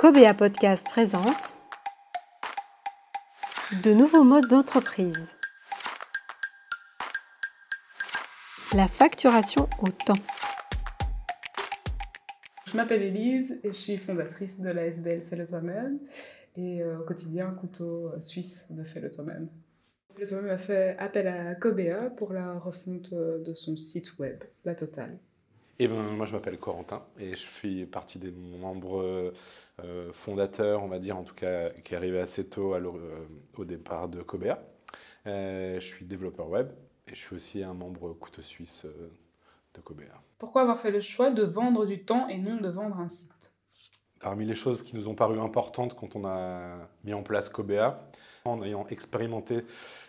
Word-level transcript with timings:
Cobea 0.00 0.32
Podcast 0.32 0.84
présente 0.84 1.58
de 3.82 3.92
nouveaux 3.92 4.22
modes 4.22 4.46
d'entreprise. 4.46 5.34
La 8.76 8.86
facturation 8.86 9.68
au 9.82 9.88
temps. 9.88 10.14
Je 12.68 12.76
m'appelle 12.76 13.02
Elise 13.02 13.58
et 13.64 13.72
je 13.72 13.76
suis 13.76 13.96
fondatrice 13.96 14.60
de 14.60 14.68
la 14.68 14.86
SBL 14.86 15.22
Fais-le 15.28 15.46
toi-même 15.46 15.98
et 16.56 16.80
euh, 16.80 17.00
au 17.00 17.02
quotidien 17.02 17.50
couteau 17.50 18.12
suisse 18.20 18.70
de 18.70 18.84
Fais-le 18.84 19.10
toi-même. 19.10 19.48
Fais-le 20.14 20.28
toi-même 20.28 20.50
a 20.50 20.58
fait 20.58 20.96
appel 21.00 21.26
à 21.26 21.56
Cobea 21.56 22.10
pour 22.10 22.32
la 22.32 22.52
refonte 22.52 23.12
de 23.12 23.52
son 23.52 23.76
site 23.76 24.16
web, 24.20 24.44
la 24.64 24.76
totale. 24.76 25.18
Eh 25.80 25.88
ben, 25.88 26.02
moi, 26.02 26.26
je 26.26 26.32
m'appelle 26.32 26.58
Corentin 26.58 27.04
et 27.18 27.30
je 27.30 27.46
fais 27.46 27.84
partie 27.84 28.20
des 28.20 28.30
membres 28.30 29.32
euh, 29.84 30.12
fondateurs, 30.12 30.82
on 30.82 30.88
va 30.88 30.98
dire, 30.98 31.16
en 31.16 31.22
tout 31.22 31.34
cas, 31.34 31.70
qui 31.70 31.94
est 31.94 31.96
arrivé 31.96 32.20
assez 32.20 32.46
tôt 32.48 32.74
euh, 32.74 33.26
au 33.56 33.64
départ 33.64 34.08
de 34.08 34.22
Cobea. 34.22 34.62
Euh, 35.26 35.78
je 35.80 35.86
suis 35.86 36.04
développeur 36.04 36.48
web 36.48 36.68
et 37.06 37.14
je 37.14 37.20
suis 37.20 37.36
aussi 37.36 37.62
un 37.62 37.74
membre 37.74 38.12
couteau 38.12 38.42
suisse 38.42 38.86
de 39.74 39.80
Cobea. 39.80 40.22
Pourquoi 40.38 40.62
avoir 40.62 40.78
fait 40.78 40.90
le 40.90 41.00
choix 41.00 41.30
de 41.30 41.42
vendre 41.42 41.86
du 41.86 42.04
temps 42.04 42.28
et 42.28 42.38
non 42.38 42.56
de 42.56 42.68
vendre 42.68 42.98
un 42.98 43.08
site? 43.08 43.54
Parmi 44.20 44.44
les 44.44 44.54
choses 44.54 44.82
qui 44.82 44.96
nous 44.96 45.08
ont 45.08 45.14
paru 45.14 45.38
importantes 45.38 45.94
quand 45.94 46.16
on 46.16 46.24
a 46.26 46.76
mis 47.04 47.14
en 47.14 47.22
place 47.22 47.48
Cobea, 47.48 48.10
en 48.44 48.62
ayant 48.62 48.86
expérimenté 48.88 49.64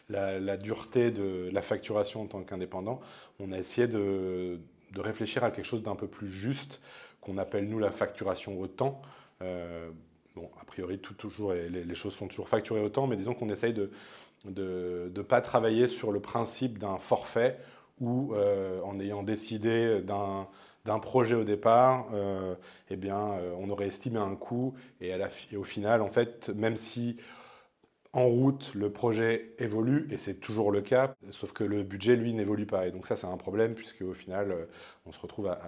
la, 0.09 0.39
la 0.39 0.57
dureté 0.57 1.11
de 1.11 1.49
la 1.51 1.61
facturation 1.61 2.23
en 2.23 2.25
tant 2.25 2.43
qu'indépendant, 2.43 3.01
on 3.39 3.51
a 3.51 3.59
essayé 3.59 3.87
de 3.87 4.59
de 4.91 5.01
réfléchir 5.01 5.43
à 5.43 5.51
quelque 5.51 5.65
chose 5.65 5.83
d'un 5.83 5.95
peu 5.95 6.07
plus 6.07 6.29
juste, 6.29 6.79
qu'on 7.21 7.37
appelle 7.37 7.67
nous 7.67 7.79
la 7.79 7.91
facturation 7.91 8.59
au 8.59 8.67
temps. 8.67 9.01
Euh, 9.41 9.89
bon, 10.35 10.49
a 10.59 10.65
priori, 10.65 10.99
tout, 10.99 11.13
toujours, 11.13 11.53
les, 11.53 11.69
les, 11.69 11.95
choses 11.95 12.13
sont 12.13 12.27
toujours 12.27 12.49
facturées 12.49 12.81
au 12.81 12.89
temps, 12.89 13.07
mais 13.07 13.15
disons 13.15 13.33
qu'on 13.33 13.49
essaye 13.49 13.73
de 13.73 13.89
ne 14.45 15.09
de, 15.09 15.21
pas 15.21 15.41
travailler 15.41 15.87
sur 15.87 16.11
le 16.11 16.19
principe 16.19 16.77
d'un 16.77 16.97
forfait 16.97 17.57
ou 18.01 18.33
euh, 18.33 18.81
en 18.83 18.99
ayant 18.99 19.23
décidé 19.23 20.01
d'un 20.01 20.99
projet 20.99 21.35
au 21.35 21.43
départ, 21.45 22.07
euh, 22.13 22.55
eh 22.89 22.97
bien, 22.97 23.39
on 23.59 23.69
aurait 23.69 23.87
estimé 23.87 24.17
un 24.19 24.35
coût 24.35 24.73
et, 24.99 25.11
et 25.51 25.57
au 25.57 25.63
final, 25.63 26.01
en 26.01 26.09
fait, 26.09 26.49
même 26.49 26.75
si 26.75 27.17
en 28.11 28.25
route, 28.27 28.73
le 28.73 28.91
projet 28.91 29.53
évolue, 29.59 30.07
et 30.09 30.17
c'est 30.17 30.39
toujours 30.39 30.71
le 30.71 30.81
cas, 30.81 31.13
sauf 31.29 31.53
que 31.53 31.63
le 31.63 31.83
budget, 31.83 32.15
lui, 32.15 32.33
n'évolue 32.33 32.65
pas. 32.65 32.87
Et 32.87 32.91
donc 32.91 33.05
ça, 33.05 33.15
c'est 33.15 33.27
un 33.27 33.37
problème, 33.37 33.75
puisque 33.75 34.01
au 34.01 34.15
final, 34.15 34.51
euh, 34.51 34.65
on 35.05 35.11
se 35.11 35.19
retrouve 35.19 35.47
à, 35.47 35.59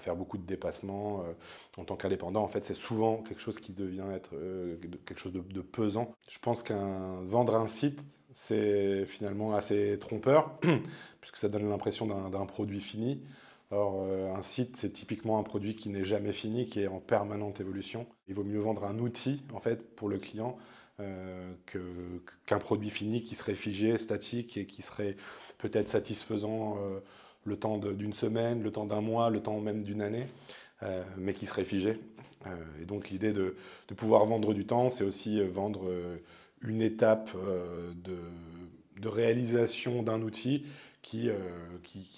faire 0.00 0.16
beaucoup 0.16 0.38
de 0.38 0.42
dépassements. 0.42 1.22
Euh, 1.22 1.32
en 1.76 1.84
tant 1.84 1.94
qu'indépendant, 1.94 2.42
en 2.42 2.48
fait, 2.48 2.64
c'est 2.64 2.74
souvent 2.74 3.18
quelque 3.18 3.40
chose 3.40 3.60
qui 3.60 3.72
devient 3.72 4.06
être 4.12 4.30
euh, 4.34 4.76
quelque 5.06 5.20
chose 5.20 5.32
de, 5.32 5.60
pesant. 5.60 6.14
Je 6.28 6.38
pense 6.40 6.64
qu'un 6.64 7.20
vendre 7.26 7.54
un 7.54 7.68
site, 7.68 8.00
c'est 8.32 9.06
finalement 9.06 9.54
assez 9.54 9.98
trompeur, 10.00 10.58
puisque 11.20 11.36
ça 11.36 11.48
donne 11.48 11.68
l'impression 11.68 12.06
d'un 12.06 12.46
produit 12.46 12.80
fini. 12.80 13.22
Or, 13.70 14.02
un 14.04 14.42
site, 14.42 14.76
c'est 14.78 14.92
typiquement 14.92 15.38
un 15.38 15.42
produit 15.42 15.76
qui 15.76 15.90
n'est 15.90 16.04
jamais 16.04 16.32
fini, 16.32 16.64
qui 16.66 16.80
est 16.80 16.86
en 16.86 17.00
permanente 17.00 17.60
évolution. 17.60 18.06
Il 18.26 18.34
vaut 18.34 18.44
mieux 18.44 18.58
vendre 18.58 18.84
un 18.84 18.98
outil, 18.98 19.42
en 19.52 19.60
fait, 19.60 19.94
pour 19.94 20.08
le 20.08 20.18
client, 20.18 20.56
euh, 21.00 21.52
qu'un 22.46 22.58
produit 22.58 22.90
fini 22.90 23.22
qui 23.22 23.36
serait 23.36 23.54
figé, 23.54 23.98
statique 23.98 24.56
et 24.56 24.66
qui 24.66 24.82
serait 24.82 25.16
peut-être 25.58 25.88
satisfaisant 25.88 26.76
euh, 26.78 26.98
le 27.44 27.56
temps 27.56 27.78
d'une 27.78 28.12
semaine, 28.12 28.62
le 28.62 28.72
temps 28.72 28.84
d'un 28.84 29.00
mois, 29.00 29.30
le 29.30 29.40
temps 29.40 29.60
même 29.60 29.84
d'une 29.84 30.02
année, 30.02 30.26
euh, 30.82 31.04
mais 31.16 31.34
qui 31.34 31.46
serait 31.46 31.64
figé. 31.64 32.00
et 32.80 32.84
donc 32.84 33.10
l'idée 33.10 33.32
de, 33.32 33.54
pouvoir 33.96 34.26
vendre 34.26 34.54
du 34.54 34.66
temps, 34.66 34.90
c'est 34.90 35.04
aussi 35.04 35.40
vendre 35.40 35.88
une 36.62 36.82
étape 36.82 37.30
de, 37.94 39.08
réalisation 39.08 40.02
d'un 40.02 40.22
outil 40.22 40.66
qui 41.02 41.30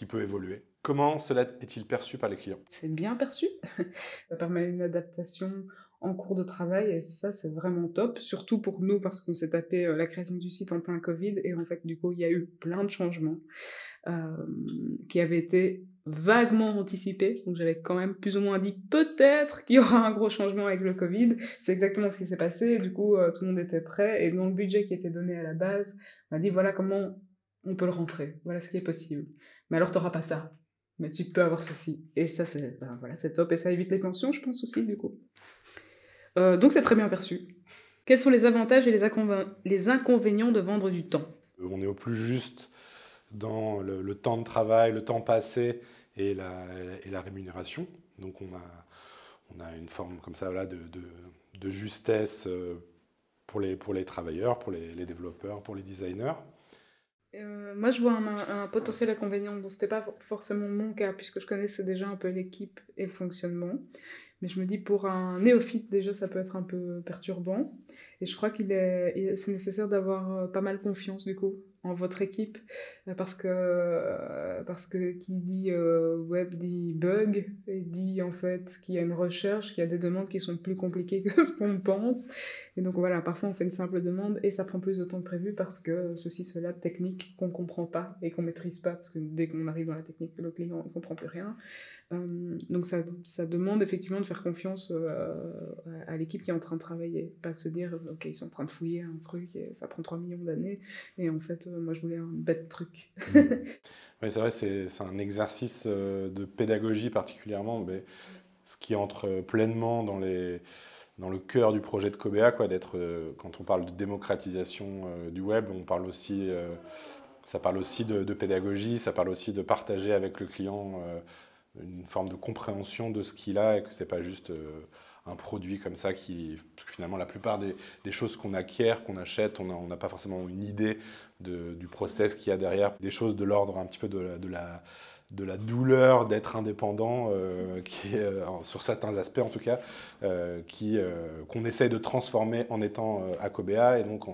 peut 0.09 0.23
évoluer. 0.23 0.63
Comment 0.83 1.19
cela 1.19 1.43
est-il 1.43 1.85
perçu 1.85 2.17
par 2.17 2.31
les 2.31 2.37
clients? 2.37 2.59
C'est 2.67 2.93
bien 2.93 3.15
perçu. 3.15 3.47
Ça 4.31 4.37
permet 4.37 4.65
une 4.65 4.81
adaptation 4.81 5.53
en 6.01 6.15
cours 6.15 6.35
de 6.35 6.43
travail 6.43 6.93
et 6.93 7.01
ça 7.01 7.33
c'est 7.33 7.53
vraiment 7.53 7.87
top, 7.89 8.19
surtout 8.19 8.61
pour 8.61 8.81
nous 8.81 9.01
parce 9.01 9.21
qu'on 9.21 9.35
s'est 9.35 9.51
tapé 9.51 9.85
euh, 9.85 9.97
la 9.97 10.07
création 10.07 10.37
du 10.37 10.49
site 10.49 10.73
en 10.73 10.81
plein 10.81 10.99
Covid 10.99 11.41
et 11.45 11.55
en 11.55 11.65
fait 11.67 11.87
du 11.87 11.99
coup 11.99 12.13
il 12.13 12.19
y 12.19 12.25
a 12.25 12.31
eu 12.31 12.47
plein 12.47 12.85
de 12.85 12.91
changements 12.91 13.39
euh, 14.09 14.37
qui 15.11 15.21
avaient 15.21 15.39
été 15.39 15.85
vaguement 16.07 16.71
anticipés, 16.71 17.43
donc 17.45 17.57
j'avais 17.57 17.83
quand 17.83 17.95
même 17.95 18.15
plus 18.15 18.39
ou 18.39 18.41
moins 18.41 18.59
dit 18.59 18.75
peut-être 18.91 19.67
qu'il 19.67 19.77
y 19.77 19.79
aura 19.79 20.07
un 20.07 20.13
gros 20.13 20.31
changement 20.31 20.67
avec 20.67 20.81
le 20.81 20.95
Covid, 20.95 21.37
c'est 21.59 21.73
exactement 21.73 22.11
ce 22.11 22.17
qui 22.17 22.27
s'est 22.27 22.39
passé, 22.39 22.79
du 22.79 22.95
coup 22.95 23.17
euh, 23.17 23.31
tout 23.31 23.45
le 23.45 23.53
monde 23.53 23.61
était 23.61 23.83
prêt 23.83 24.25
et 24.25 24.31
dans 24.31 24.47
le 24.47 24.55
budget 24.55 24.87
qui 24.87 24.95
était 24.95 25.11
donné 25.11 25.37
à 25.37 25.43
la 25.43 25.53
base, 25.53 25.99
on 26.31 26.37
m'a 26.37 26.41
dit 26.41 26.49
voilà 26.49 26.73
comment 26.73 27.23
on 27.65 27.77
peut 27.77 27.85
le 27.85 27.91
rentrer, 27.91 28.41
voilà 28.45 28.63
ce 28.63 28.71
qui 28.71 28.79
est 28.79 28.83
possible. 28.85 29.27
Mais 29.69 29.77
alors 29.77 29.93
t'auras 29.93 30.11
pas 30.11 30.23
ça, 30.23 30.57
mais 30.99 31.11
tu 31.11 31.25
peux 31.25 31.43
avoir 31.43 31.63
ceci. 31.63 32.11
Et 32.17 32.27
ça 32.27 32.47
c'est 32.47 32.81
ben, 32.81 32.97
voilà, 33.01 33.17
c'est 33.17 33.35
top 33.35 33.53
et 33.53 33.59
ça 33.59 33.71
évite 33.71 33.91
les 33.91 34.01
tensions 34.01 34.33
je 34.33 34.41
pense 34.41 34.65
aussi 34.65 34.87
du 34.87 34.97
coup. 34.97 35.21
Euh, 36.41 36.57
donc 36.57 36.73
c'est 36.73 36.83
très 36.83 36.95
bien 36.95 37.09
perçu. 37.09 37.41
Quels 38.07 38.19
sont 38.19 38.31
les 38.31 38.45
avantages 38.45 38.89
et 38.89 38.91
les, 38.91 39.89
inconvénients 39.89 40.51
de 40.51 40.61
vendre 40.61 40.91
du 40.91 41.07
temps? 41.07 41.27
On 41.63 41.81
est 41.81 41.87
au 41.87 41.95
plus 41.95 42.17
juste 42.17 42.71
dans 43.31 43.81
le, 43.81 44.15
temps 44.15 44.39
de 44.39 44.43
travail, 44.43 44.93
le 44.93 45.05
temps 45.05 45.21
passé 45.21 45.81
et 46.17 46.35
la, 46.35 46.65
et 47.05 47.11
la 47.11 47.21
rémunération. 47.21 47.87
Donc 48.19 48.41
on 48.41 48.55
a, 48.55 48.87
on 49.55 49.61
a, 49.61 49.77
une 49.77 49.89
forme 49.89 50.19
comme 50.19 50.35
ça 50.35 50.51
de, 50.67 50.79
de, 51.59 51.71
justesse 51.71 52.47
euh, 52.47 52.75
pour 53.47 53.61
les, 53.61 53.77
pour 53.77 53.95
les 53.95 54.05
travailleurs, 54.05 54.59
pour 54.59 54.73
les, 54.73 54.95
développeurs, 55.05 55.63
pour 55.63 55.77
les 55.77 55.83
designers. 55.83 56.33
Euh, 57.35 57.75
moi, 57.77 57.93
je 57.93 58.01
vois 58.01 58.13
un, 58.13 58.63
un 58.63 58.67
potentiel 58.67 59.11
inconvénient. 59.11 59.55
Bon, 59.55 59.69
c'était 59.69 59.87
pas 59.87 60.05
forcément 60.21 60.69
mon 60.69 60.95
cas, 60.95 61.13
puisque 61.13 61.41
je 61.41 61.47
connaissais 61.47 61.85
déjà 61.85 62.09
un 62.09 62.17
peu 62.17 62.29
l'équipe 62.29 62.81
et 62.97 63.07
le 63.07 63.13
fonctionnement. 63.13 63.75
Mais 64.43 64.49
je 64.49 64.61
me 64.61 64.67
dis, 64.67 64.79
pour 64.79 65.07
un 65.07 65.39
néophyte, 65.41 65.91
déjà, 65.91 66.15
ça 66.15 66.29
peut 66.29 66.39
être 66.39 66.57
un 66.57 66.63
peu 66.63 67.03
perturbant. 67.05 67.73
Et 68.21 68.27
je 68.27 68.37
crois 68.37 68.51
qu'il 68.51 68.71
est, 68.71 69.35
c'est 69.37 69.53
nécessaire 69.53 69.89
d'avoir 69.89 70.37
euh, 70.37 70.47
pas 70.47 70.61
mal 70.61 70.79
confiance, 70.79 71.25
du 71.25 71.35
coup, 71.35 71.55
en 71.83 71.95
votre 71.95 72.21
équipe. 72.21 72.59
Euh, 73.09 73.15
parce 73.15 73.35
que, 73.35 73.49
euh, 73.49 74.63
parce 74.65 74.87
que 74.87 75.13
qui 75.13 75.37
dit 75.37 75.73
web 75.73 76.55
dit 76.55 76.93
bug, 76.93 77.51
et 77.67 77.81
dit 77.81 78.21
en 78.21 78.31
fait 78.31 78.71
qu'il 78.85 78.95
y 78.95 78.99
a 78.99 79.03
une 79.03 79.15
recherche, 79.15 79.75
qu'il 79.75 79.83
y 79.83 79.87
a 79.87 79.91
des 79.91 79.99
demandes 79.99 80.29
qui 80.29 80.39
sont 80.39 80.59
plus 80.59 80.77
compliquées 80.77 81.23
que 81.25 81.45
ce 81.45 81.57
qu'on 81.57 81.81
pense. 81.81 82.31
Et 82.77 82.83
donc 82.83 82.95
voilà, 82.95 83.23
parfois 83.23 83.49
on 83.49 83.55
fait 83.55 83.65
une 83.65 83.71
simple 83.71 84.03
demande 84.03 84.39
et 84.43 84.51
ça 84.51 84.65
prend 84.67 84.81
plus 84.81 84.99
de 84.99 85.05
temps 85.05 85.21
que 85.21 85.27
prévu 85.27 85.55
parce 85.55 85.81
que 85.81 86.15
ceci, 86.15 86.45
cela, 86.45 86.75
technique 86.75 87.35
qu'on 87.39 87.51
comprend 87.51 87.87
pas 87.87 88.19
et 88.21 88.31
qu'on 88.31 88.43
maîtrise 88.43 88.81
pas. 88.81 88.93
Parce 88.93 89.09
que 89.09 89.19
dès 89.19 89.49
qu'on 89.49 89.67
arrive 89.67 89.87
dans 89.87 89.95
la 89.95 90.03
technique, 90.03 90.33
le 90.37 90.51
client 90.51 90.85
ne 90.85 90.93
comprend 90.93 91.15
plus 91.15 91.29
rien. 91.29 91.57
Donc 92.71 92.87
ça, 92.87 93.05
ça, 93.23 93.47
demande 93.47 93.85
effectivement 93.85 94.19
de 94.19 94.27
faire 94.27 94.43
confiance 94.43 94.93
à 96.09 96.17
l'équipe 96.17 96.43
qui 96.43 96.51
est 96.51 96.53
en 96.53 96.59
train 96.59 96.75
de 96.75 96.81
travailler, 96.81 97.33
pas 97.41 97.55
se 97.55 97.69
dire 97.69 97.97
ok 98.11 98.25
ils 98.27 98.35
sont 98.35 98.47
en 98.47 98.51
train 98.51 98.65
de 98.65 98.71
fouiller 98.71 99.03
un 99.03 99.17
truc 99.21 99.55
et 99.57 99.73
ça 99.75 99.89
prend 99.89 100.03
3 100.03 100.19
millions 100.19 100.45
d'années 100.45 100.81
et 101.19 101.31
en 101.31 101.41
fait 101.41 101.67
euh, 101.67 101.81
moi 101.81 101.95
je 101.95 102.01
voulais 102.01 102.17
un 102.17 102.31
bête 102.31 102.69
truc. 102.69 103.13
oui 103.35 104.31
c'est 104.31 104.41
vrai 104.41 104.51
c'est 104.51 104.89
un 105.01 105.19
exercice 105.19 105.87
de 105.87 106.45
pédagogie 106.45 107.11
particulièrement, 107.11 107.81
mais 107.81 108.05
ce 108.65 108.77
qui 108.77 108.95
entre 108.95 109.41
pleinement 109.41 110.05
dans 110.05 110.19
les 110.19 110.61
dans 111.19 111.29
le 111.29 111.39
cœur 111.39 111.75
du 111.75 111.81
projet 111.81 112.09
de 112.09 112.17
Cobea, 112.17 112.51
quoi, 112.51 112.67
d'être, 112.67 112.99
quand 113.37 113.61
on 113.61 113.63
parle 113.63 113.85
de 113.85 113.91
démocratisation 113.91 115.05
du 115.31 115.43
web, 115.43 115.67
on 115.71 115.83
parle 115.83 116.07
aussi, 116.07 116.49
ça 117.45 117.59
parle 117.59 117.77
aussi 117.77 118.07
de, 118.07 118.25
de, 118.25 118.33
pédagogie, 118.33 118.99
ça 118.99 119.13
parle 119.13 119.29
aussi 119.29 119.53
de 119.53 119.61
partager 119.61 120.15
avec 120.15 120.41
le 120.41 120.47
client 120.47 121.03
une 121.79 122.05
forme 122.05 122.29
de 122.29 122.35
compréhension 122.35 123.11
de 123.11 123.23
ce 123.23 123.33
qu'il 123.33 123.59
a 123.59 123.79
et 123.79 123.83
que 123.83 123.93
c'est 123.93 124.07
pas 124.07 124.23
juste 124.23 124.51
euh, 124.51 124.81
un 125.31 125.37
produit 125.37 125.79
comme 125.79 125.97
ça 125.97 126.13
qui 126.13 126.57
parce 126.77 126.87
que 126.87 126.93
finalement 126.93 127.17
la 127.17 127.27
plupart 127.27 127.59
des, 127.59 127.75
choses 128.11 128.37
qu'on 128.37 128.55
acquiert 128.55 129.05
qu'on 129.05 129.17
achète 129.17 129.61
on 129.61 129.87
n'a 129.87 129.97
pas 129.97 130.09
forcément 130.09 130.49
une 130.49 130.63
idée 130.63 130.99
du 131.41 131.87
process 131.91 132.35
qu'il 132.35 132.51
y 132.51 132.53
a 132.53 132.57
derrière. 132.57 132.93
Des 133.01 133.11
choses 133.11 133.37
de 133.37 133.45
l'ordre 133.45 133.79
un 133.79 133.87
petit 133.87 133.99
peu 133.99 134.09
de 134.09 134.19
la, 134.19 134.83
de 135.31 135.45
la, 135.45 135.57
douleur 135.57 136.27
d'être 136.27 136.57
indépendant 136.57 137.29
euh, 137.31 137.81
qui 137.83 138.15
est, 138.15 138.19
euh, 138.19 138.45
sur 138.65 138.83
certains 138.83 139.17
aspects 139.17 139.39
en 139.39 139.49
tout 139.49 139.61
cas 139.61 139.79
qui 140.67 140.99
qu'on 141.49 141.65
essaye 141.65 141.89
de 141.89 141.99
transformer 141.99 142.67
en 142.71 142.83
étant 142.83 143.23
à 143.41 143.49
Cobea 143.49 143.99
et 143.99 144.05
donc 144.05 144.25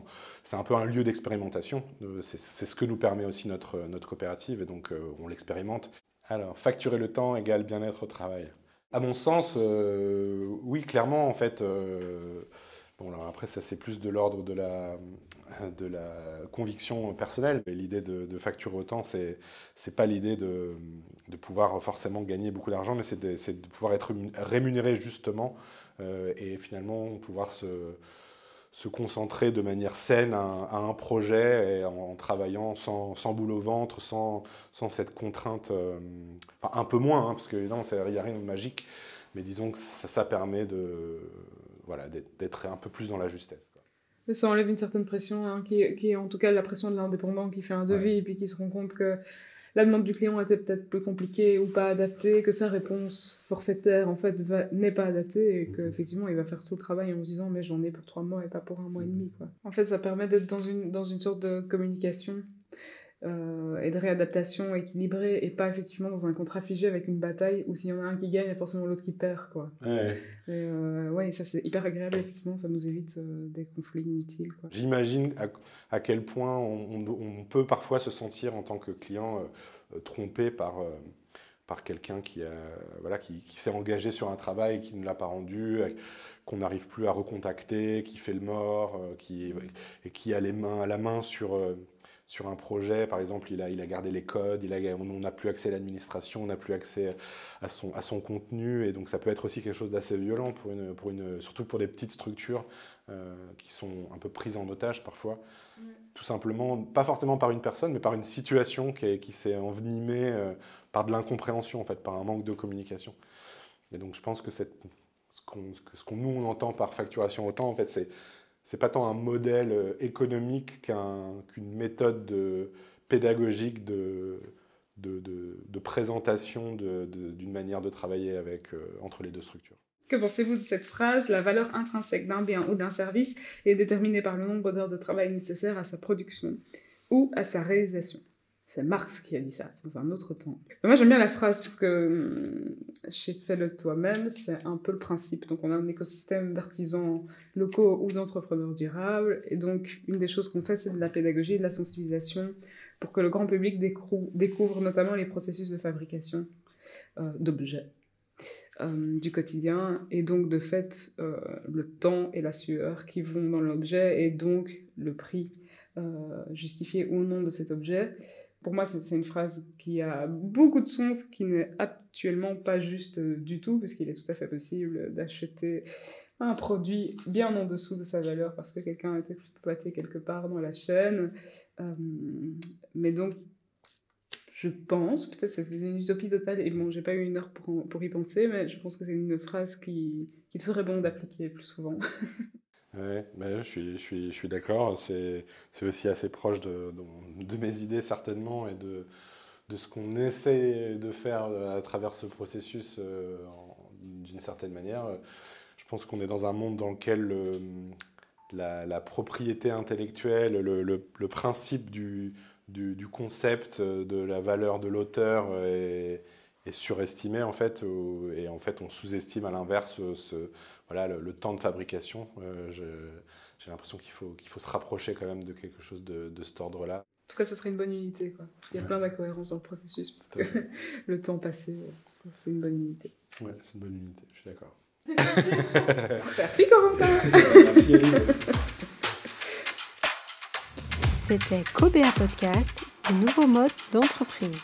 c'est 0.43 0.57
un 0.57 0.65
peu 0.65 0.75
un 0.75 0.85
lieu 0.85 1.05
d'expérimentation. 1.05 1.83
C'est 2.23 2.39
ce 2.39 2.75
que 2.75 2.85
nous 2.85 2.97
permet 2.97 3.25
aussi 3.25 3.49
notre 3.49 3.79
notre 3.87 4.09
coopérative 4.09 4.63
et 4.63 4.67
donc 4.67 4.93
on 5.21 5.29
l'expérimente. 5.29 5.91
Alors, 6.29 6.59
facturer 6.59 6.99
le 6.99 7.13
temps 7.13 7.37
égale 7.37 7.63
bien-être 7.63 8.03
au 8.03 8.07
travail. 8.07 8.49
À 8.93 9.01
mon 9.01 9.13
sens, 9.15 9.55
euh, 9.57 10.47
oui, 10.63 10.83
clairement, 10.83 11.29
en 11.29 11.35
fait, 11.35 11.61
euh, 11.61 12.43
Bon, 12.99 13.11
alors 13.13 13.27
après, 13.27 13.47
ça 13.47 13.61
c'est 13.61 13.77
plus 13.77 14.01
de 14.01 14.09
l'ordre 14.09 14.43
de 14.43 14.55
la, 14.55 14.97
de 15.77 15.87
la 15.87 16.15
conviction 16.53 17.13
personnelle. 17.15 17.63
L'idée 17.67 18.01
de, 18.01 18.39
facturer 18.39 18.77
autant, 18.77 19.03
c'est 19.03 19.39
n'est 19.87 19.93
pas 19.93 20.07
l'idée 20.07 20.37
de, 20.37 20.77
de, 21.29 21.37
pouvoir 21.37 21.83
forcément 21.83 22.23
gagner 22.23 22.51
beaucoup 22.51 22.71
d'argent, 22.71 22.95
mais 22.95 23.03
c'est 23.03 23.21
de, 23.21 23.33
de, 23.35 23.69
pouvoir 23.69 23.93
être 23.93 24.15
rémunéré 24.35 24.97
justement 24.97 25.57
euh, 26.01 26.33
et 26.39 26.57
finalement 26.59 27.19
pouvoir 27.19 27.53
se, 27.53 27.67
se 28.77 28.89
concentrer 28.89 29.53
de 29.53 29.63
manière 29.63 29.97
saine 29.97 30.35
à, 30.35 30.69
un 30.71 30.93
projet 30.93 31.79
et 31.79 31.85
en, 31.87 32.15
travaillant 32.15 32.75
sans, 32.75 33.15
sans, 33.15 33.33
boule 33.33 33.53
au 33.53 33.59
ventre, 33.59 34.03
sans, 34.03 34.43
sans 34.71 34.91
cette 34.91 35.15
contrainte, 35.15 35.71
euh, 35.71 35.99
enfin 36.61 36.79
un 36.79 36.85
peu 36.85 36.99
moins, 36.99 37.31
hein, 37.31 37.35
parce 37.35 37.49
qu'il 37.49 37.65
n'y 37.65 37.73
a 37.73 38.23
rien 38.23 38.39
de 38.39 38.45
magique, 38.45 38.87
mais 39.35 39.41
disons 39.41 39.71
que 39.71 39.79
ça, 39.79 40.09
ça 40.09 40.27
permet 40.27 40.67
de 40.67 41.23
voilà, 41.87 42.07
d'être 42.39 42.67
un 42.67 42.77
peu 42.77 42.91
plus 42.91 43.09
dans 43.09 43.17
la 43.17 43.29
justesse. 43.29 43.67
Quoi. 43.73 44.35
Ça 44.35 44.51
enlève 44.51 44.69
une 44.69 44.77
certaine 44.77 45.07
pression, 45.07 45.47
hein, 45.47 45.63
qui, 45.65 45.97
qui, 45.97 46.11
est 46.11 46.17
en 46.17 46.29
tout 46.29 46.37
cas 46.37 46.51
la 46.51 46.63
pression 46.63 46.91
de 46.91 46.97
l'indépendant 46.97 47.49
qui 47.49 47.63
fait 47.63 47.73
un 47.73 47.87
devis 47.87 48.19
et 48.19 48.23
puis 48.23 48.37
qui 48.37 48.47
se 48.47 48.57
rend 48.57 48.69
compte 48.69 48.93
que 48.93 49.17
la 49.77 49.85
demande 49.85 50.05
du 50.05 50.15
client 50.15 50.41
était 50.41 50.57
peut-être 50.57 50.89
plus 50.89 51.03
compliquée 51.03 51.59
ou 51.59 51.67
pas 51.67 51.89
adaptée, 51.89 52.43
que 52.43 52.51
sa 52.51 52.69
réponse 52.69 53.45
forfaitaire 53.47 54.09
en 54.09 54.17
fait 54.17 54.35
n'est 54.73 54.91
pas 54.91 55.05
adaptée 55.05 55.61
et 55.61 55.73
qu'effectivement 55.73 56.29
il 56.29 56.35
va 56.35 56.45
faire 56.45 56.65
tout 56.65 56.75
le 56.75 56.81
travail 56.81 57.13
en 57.13 57.19
se 57.19 57.31
disant 57.31 57.51
mais 57.51 57.63
j'en 57.63 57.83
ai 57.83 57.91
pour 57.91 58.05
trois 58.07 58.23
mois 58.23 58.43
et 58.45 58.49
pas 58.49 58.61
pour 58.61 58.81
un 58.81 58.89
mois 58.89 59.05
et 59.05 59.07
demi. 59.07 59.31
Quoi. 59.37 59.49
En 59.65 59.71
fait 59.71 59.85
ça 59.85 59.99
permet 59.99 60.29
d'être 60.29 60.47
dans 60.47 60.61
une, 60.61 60.91
dans 60.91 61.05
une 61.05 61.21
sorte 61.21 61.43
de 61.43 61.61
communication 61.61 62.43
euh, 63.27 63.81
et 63.81 63.91
de 63.91 63.99
réadaptation 63.99 64.75
équilibrée 64.77 65.39
et 65.43 65.51
pas 65.51 65.69
effectivement 65.69 66.11
dans 66.11 66.27
un 66.27 66.33
contrat 66.33 66.61
figé 66.61 66.87
avec 66.87 67.09
une 67.09 67.19
bataille 67.19 67.65
où 67.67 67.75
s'il 67.75 67.91
y 67.91 67.93
en 67.93 68.01
a 68.01 68.05
un 68.05 68.15
qui 68.15 68.31
gagne, 68.31 68.45
il 68.45 68.49
y 68.49 68.53
a 68.53 68.57
forcément 68.57 68.87
l'autre 68.87 69.05
qui 69.05 69.13
perd. 69.13 69.49
Quoi. 69.53 69.73
Ouais. 69.85 70.17
Et 70.47 70.53
euh, 70.53 71.11
ouais, 71.11 71.33
ça 71.33 71.45
c'est 71.45 71.61
hyper 71.65 71.85
agréable, 71.85 72.17
effectivement, 72.19 72.57
ça 72.57 72.69
nous 72.69 72.87
évite 72.87 73.19
euh, 73.19 73.49
des 73.49 73.65
conflits 73.65 74.03
inutiles. 74.03 74.53
J'imagine 74.71 75.35
à, 75.39 75.49
à, 75.91 75.99
quel 75.99 76.25
point 76.25 76.57
on, 76.57 77.05
on, 77.09 77.45
peut 77.45 77.67
parfois 77.67 77.99
se 77.99 78.11
sentir 78.11 78.55
en 78.55 78.63
tant 78.63 78.79
que 78.79 78.93
client 78.93 79.49
trompé 80.05 80.53
par, 80.53 80.77
par 81.67 81.83
quelqu'un 81.83 82.21
qui, 82.21 82.43
voilà, 83.01 83.19
qui, 83.19 83.41
qui 83.41 83.59
s'est 83.59 83.71
engagé 83.71 84.13
sur 84.13 84.31
un 84.31 84.37
travail 84.37 84.81
qui 84.81 84.95
ne 84.95 85.05
l'a 85.05 85.15
pas 85.15 85.27
rendu 85.27 85.81
qu'on 86.45 86.59
n'arrive 86.59 86.87
plus 86.87 87.09
à 87.09 87.13
recontacter, 87.13 88.05
qui 88.05 88.19
fait 88.19 88.33
le 88.33 88.41
mort, 88.41 89.01
qui, 89.19 89.53
et 90.05 90.11
qui 90.11 90.33
a 90.33 90.39
les 90.41 90.53
mains, 90.53 90.87
la 90.87 90.99
main 90.99 91.23
sur, 91.23 91.59
sur 92.27 92.49
un 92.49 92.57
projet, 92.57 93.07
par 93.07 93.21
exemple, 93.21 93.53
il 93.53 93.63
a, 93.63 93.71
il 93.71 93.81
a 93.81 93.87
gardé 93.87 94.11
les 94.11 94.25
codes, 94.25 94.65
il 94.65 94.73
a, 94.73 94.97
on 94.97 95.21
n'a 95.21 95.31
plus 95.31 95.49
accès 95.49 95.69
à 95.69 95.73
l'administration, 95.73 96.43
on 96.43 96.47
n'a 96.47 96.57
plus 96.57 96.75
accès 96.75 97.17
à 97.63 97.69
son, 97.69 97.95
à 97.95 98.03
son 98.03 98.21
contenu, 98.21 98.85
et 98.85 98.93
donc 98.93 99.09
ça 99.09 99.21
peut 99.21 99.31
être 99.31 99.45
aussi 99.45 99.63
quelque 99.63 99.75
chose 99.75 99.93
d'assez 99.93 100.17
violent, 100.17 100.53
pour 100.53 100.73
une, 100.73 100.95
pour 100.95 101.11
une, 101.11 101.41
surtout 101.41 101.65
pour 101.65 101.79
des 101.79 101.87
petites 101.87 102.11
structures 102.11 102.65
euh, 103.11 103.37
qui 103.59 103.71
sont 103.71 104.09
un 104.13 104.19
peu 104.19 104.29
prises 104.29 104.57
en 104.57 104.69
otage 104.69 105.05
parfois. 105.05 105.39
Tout 106.15 106.25
simplement, 106.25 106.83
pas 106.83 107.05
forcément 107.05 107.39
par 107.39 107.53
une 107.53 107.61
personne, 107.61 107.93
mais 107.93 108.01
par 108.01 108.15
une 108.15 108.25
situation 108.25 108.93
qui, 108.93 109.21
qui 109.21 109.31
s'est 109.31 109.57
envenimée 109.57 110.25
euh, 110.25 110.53
par 110.91 111.05
de 111.05 111.13
l'incompréhension, 111.13 111.81
en 111.81 111.85
fait, 111.85 112.03
par 112.03 112.15
un 112.15 112.25
manque 112.25 112.43
de 112.43 112.55
communication. 112.55 113.15
Et 113.93 113.99
donc 113.99 114.17
je 114.17 114.21
pense 114.21 114.43
que 114.43 114.51
cette, 114.51 114.75
ce 115.31 115.41
qu'on 115.43 115.63
qu 115.63 116.15
nous 116.17 116.31
on 116.31 116.45
entend 116.49 116.73
par 116.73 116.93
facturation 116.93 117.47
autant, 117.47 117.69
en 117.69 117.77
fait, 117.77 117.89
c'est 117.89 118.09
c'est 118.67 118.77
pas 118.77 118.89
tant 118.89 119.09
un 119.09 119.15
modèle 119.15 119.73
euh, 119.73 119.93
économique 120.01 120.83
qu'une 120.83 121.73
méthode 121.73 122.27
de, 122.27 122.73
pédagogique 123.09 123.85
de 123.85 124.41
présentation 125.83 126.75
d'une 126.75 127.53
manière 127.53 127.81
de 127.81 127.89
travailler 127.89 128.37
avec, 128.37 128.75
euh, 128.75 128.99
entre 129.01 129.23
les 129.23 129.31
deux 129.31 129.41
structures. 129.41 129.77
Que 130.09 130.17
pensez-vous 130.17 130.57
de 130.57 130.61
cette 130.61 130.85
phrase 130.85 131.29
La 131.29 131.43
valeur 131.43 131.75
intrinsèque 131.75 132.27
d'un 132.27 132.43
bien 132.43 132.69
ou 132.69 132.75
d'un 132.75 132.91
service 132.91 133.37
est 133.65 133.77
déterminée 133.77 134.23
par 134.23 134.37
le 134.37 134.47
nombre 134.47 134.73
d'heures 134.73 134.89
de 134.89 134.97
travail 134.97 135.33
nécessaires 135.33 135.79
à 135.79 135.85
sa 135.85 135.97
production 135.97 136.59
ou 137.11 137.31
à 137.37 137.45
sa 137.45 137.63
réalisation. 137.63 138.21
C'est 138.69 138.83
Marx 138.83 139.21
qui 139.21 139.37
a 139.37 139.41
dit 139.41 139.51
ça, 139.51 139.71
dans 139.85 139.99
un 139.99 140.11
autre 140.11 140.35
temps. 140.35 140.59
moi, 140.83 140.97
j'aime 140.97 141.09
bien 141.09 141.19
la 141.19 141.29
phrase, 141.29 141.61
parce 141.63 141.77
que 141.77 142.07
hum, 142.07 142.75
chez 143.09 143.35
Fais-le 143.47 143.77
toi-même, 143.77 144.31
c'est 144.31 144.65
un 144.65 144.77
peu 144.77 144.93
le 144.93 144.99
principe. 144.99 145.47
Donc, 145.47 145.61
on 145.63 145.71
a 145.71 145.77
un 145.77 145.87
écosystème 145.87 146.53
d'artisans 146.53 147.25
locaux 147.55 147.99
ou 148.03 148.11
d'entrepreneurs 148.11 148.75
durables. 148.75 149.43
Et 149.49 149.57
donc, 149.57 150.03
une 150.09 150.19
des 150.19 150.29
choses 150.29 150.49
qu'on 150.49 150.63
fait, 150.63 150.77
c'est 150.77 150.93
de 150.93 150.99
la 150.99 151.09
pédagogie, 151.09 151.59
de 151.59 151.63
la 151.63 151.71
sensibilisation, 151.71 152.55
pour 153.01 153.13
que 153.13 153.21
le 153.21 153.31
grand 153.31 153.47
public 153.47 153.79
découvre 153.79 154.81
notamment 154.81 155.15
les 155.15 155.27
processus 155.27 155.71
de 155.71 155.79
fabrication 155.79 156.47
euh, 157.19 157.33
d'objets. 157.39 157.93
Euh, 158.83 159.19
du 159.19 159.33
quotidien 159.33 160.07
et 160.11 160.23
donc 160.23 160.51
de 160.51 160.59
fait 160.59 161.13
euh, 161.19 161.39
le 161.67 161.89
temps 161.89 162.31
et 162.35 162.43
la 162.43 162.53
sueur 162.53 163.07
qui 163.07 163.23
vont 163.23 163.49
dans 163.49 163.61
l'objet 163.61 164.23
et 164.23 164.31
donc 164.31 164.71
le 164.99 165.15
prix 165.15 165.55
euh, 165.97 166.45
justifié 166.53 167.07
ou 167.07 167.25
non 167.25 167.41
de 167.41 167.49
cet 167.49 167.71
objet 167.71 168.15
pour 168.67 168.75
moi, 168.75 168.85
c'est 168.85 169.15
une 169.15 169.23
phrase 169.23 169.73
qui 169.79 170.03
a 170.03 170.27
beaucoup 170.27 170.81
de 170.81 170.89
sens, 170.89 171.23
qui 171.23 171.45
n'est 171.45 171.71
actuellement 171.79 172.57
pas 172.57 172.81
juste 172.81 173.19
euh, 173.19 173.37
du 173.37 173.61
tout, 173.61 173.79
parce 173.79 173.95
qu'il 173.95 174.09
est 174.09 174.15
tout 174.15 174.29
à 174.29 174.35
fait 174.35 174.49
possible 174.49 175.15
d'acheter 175.15 175.85
un 176.41 176.53
produit 176.55 177.17
bien 177.29 177.57
en 177.57 177.65
dessous 177.65 177.97
de 177.97 178.03
sa 178.03 178.21
valeur 178.21 178.57
parce 178.57 178.73
que 178.73 178.81
quelqu'un 178.81 179.15
a 179.15 179.19
été 179.21 179.35
exploité 179.35 179.93
quelque 179.93 180.19
part 180.19 180.49
dans 180.49 180.59
la 180.59 180.73
chaîne. 180.73 181.33
Euh, 181.79 181.95
mais 182.97 183.13
donc, 183.13 183.35
je 184.53 184.69
pense, 184.69 185.31
peut-être 185.31 185.49
c'est 185.49 185.81
une 185.81 185.99
utopie 185.99 186.29
totale, 186.29 186.59
et 186.59 186.71
bon, 186.71 186.91
j'ai 186.91 187.03
pas 187.03 187.15
eu 187.15 187.25
une 187.25 187.37
heure 187.37 187.53
pour, 187.53 187.89
pour 187.89 188.03
y 188.03 188.09
penser, 188.09 188.49
mais 188.49 188.67
je 188.67 188.81
pense 188.81 188.97
que 188.97 189.05
c'est 189.05 189.13
une 189.13 189.39
phrase 189.39 189.77
qui, 189.77 190.29
qui 190.51 190.59
serait 190.59 190.83
bon 190.83 191.01
d'appliquer 191.01 191.51
plus 191.51 191.63
souvent. 191.63 192.01
Oui, 192.97 193.47
je 193.59 193.63
suis, 193.63 193.93
je 193.93 193.97
suis, 193.99 194.27
je 194.29 194.35
suis 194.35 194.49
d'accord. 194.49 195.01
C'est 195.01 195.45
aussi 195.83 196.09
assez 196.09 196.29
proche 196.29 196.61
de, 196.61 196.95
de, 197.37 197.57
mes 197.57 197.83
idées, 197.83 198.03
certainement, 198.03 198.69
et 198.69 198.75
de, 198.75 199.07
de 199.69 199.77
ce 199.77 199.87
qu'on 199.89 200.17
essaie 200.17 200.95
de 200.95 201.11
faire 201.11 201.45
à 201.45 201.83
travers 201.83 202.15
ce 202.15 202.27
processus 202.27 202.97
euh, 202.99 203.39
d'une 204.01 204.41
certaine 204.41 204.73
manière. 204.73 205.07
Je 205.77 205.85
pense 205.85 206.07
qu'on 206.07 206.21
est 206.21 206.27
dans 206.27 206.47
un 206.47 206.53
monde 206.53 206.77
dans 206.77 206.91
lequel 206.91 207.35
la, 208.53 208.87
la, 208.87 209.01
propriété 209.01 209.71
intellectuelle, 209.71 210.55
le, 210.55 210.83
le, 210.83 211.29
principe 211.29 211.91
du, 211.91 212.35
du, 212.69 212.95
du, 212.95 213.09
concept, 213.09 213.81
de 213.83 214.23
la 214.23 214.41
valeur 214.41 214.81
de 214.81 214.89
l'auteur 214.89 215.55
est 215.65 216.25
est 216.67 216.73
surestimé 216.73 217.43
en 217.43 217.53
fait, 217.53 217.85
et 218.35 218.49
en 218.49 218.59
fait 218.59 218.83
on 218.83 218.89
sous-estime 218.89 219.45
à 219.45 219.51
l'inverse 219.51 220.01
ce, 220.15 220.51
voilà, 220.89 221.09
le, 221.09 221.33
temps 221.33 221.55
de 221.55 221.61
fabrication. 221.61 222.29
Euh, 222.41 222.71
j'ai 223.59 223.71
l'impression 223.71 223.99
qu'il 223.99 224.13
faut, 224.13 224.31
qu'il 224.31 224.49
faut 224.49 224.61
se 224.61 224.69
rapprocher 224.69 225.15
quand 225.15 225.27
même 225.27 225.45
de 225.45 225.53
quelque 225.53 225.83
chose 225.83 226.05
de, 226.05 226.29
de 226.29 226.45
cet 226.45 226.61
ordre-là. 226.61 226.99
En 226.99 227.29
tout 227.29 227.37
cas, 227.37 227.45
ce 227.45 227.57
serait 227.57 227.71
une 227.71 227.77
bonne 227.77 227.93
unité. 227.93 228.31
Quoi. 228.31 228.47
Il 228.73 228.81
y 228.81 228.85
a 228.85 228.87
plein 228.87 229.01
d'incohérences 229.01 229.49
dans 229.49 229.57
le 229.57 229.63
processus, 229.63 230.13
parce 230.13 230.31
que 230.31 230.69
le 231.07 231.21
temps 231.21 231.39
passé, 231.39 231.81
c'est 232.35 232.51
une 232.51 232.61
bonne 232.61 232.77
unité. 232.77 233.13
Ouais, 233.41 233.55
c'est 233.63 233.75
une 233.75 233.81
bonne 233.81 233.97
unité, 233.97 234.23
je 234.33 234.41
suis 234.41 234.51
d'accord. 234.51 234.77
Merci 236.39 236.65
Corentin 236.69 237.07
Merci 237.65 237.97
C'était 241.21 241.63
Cobea 241.73 242.11
Podcast, 242.17 242.71
un 243.09 243.13
nouveau 243.13 243.47
mode 243.47 243.71
d'entreprise. 243.93 244.63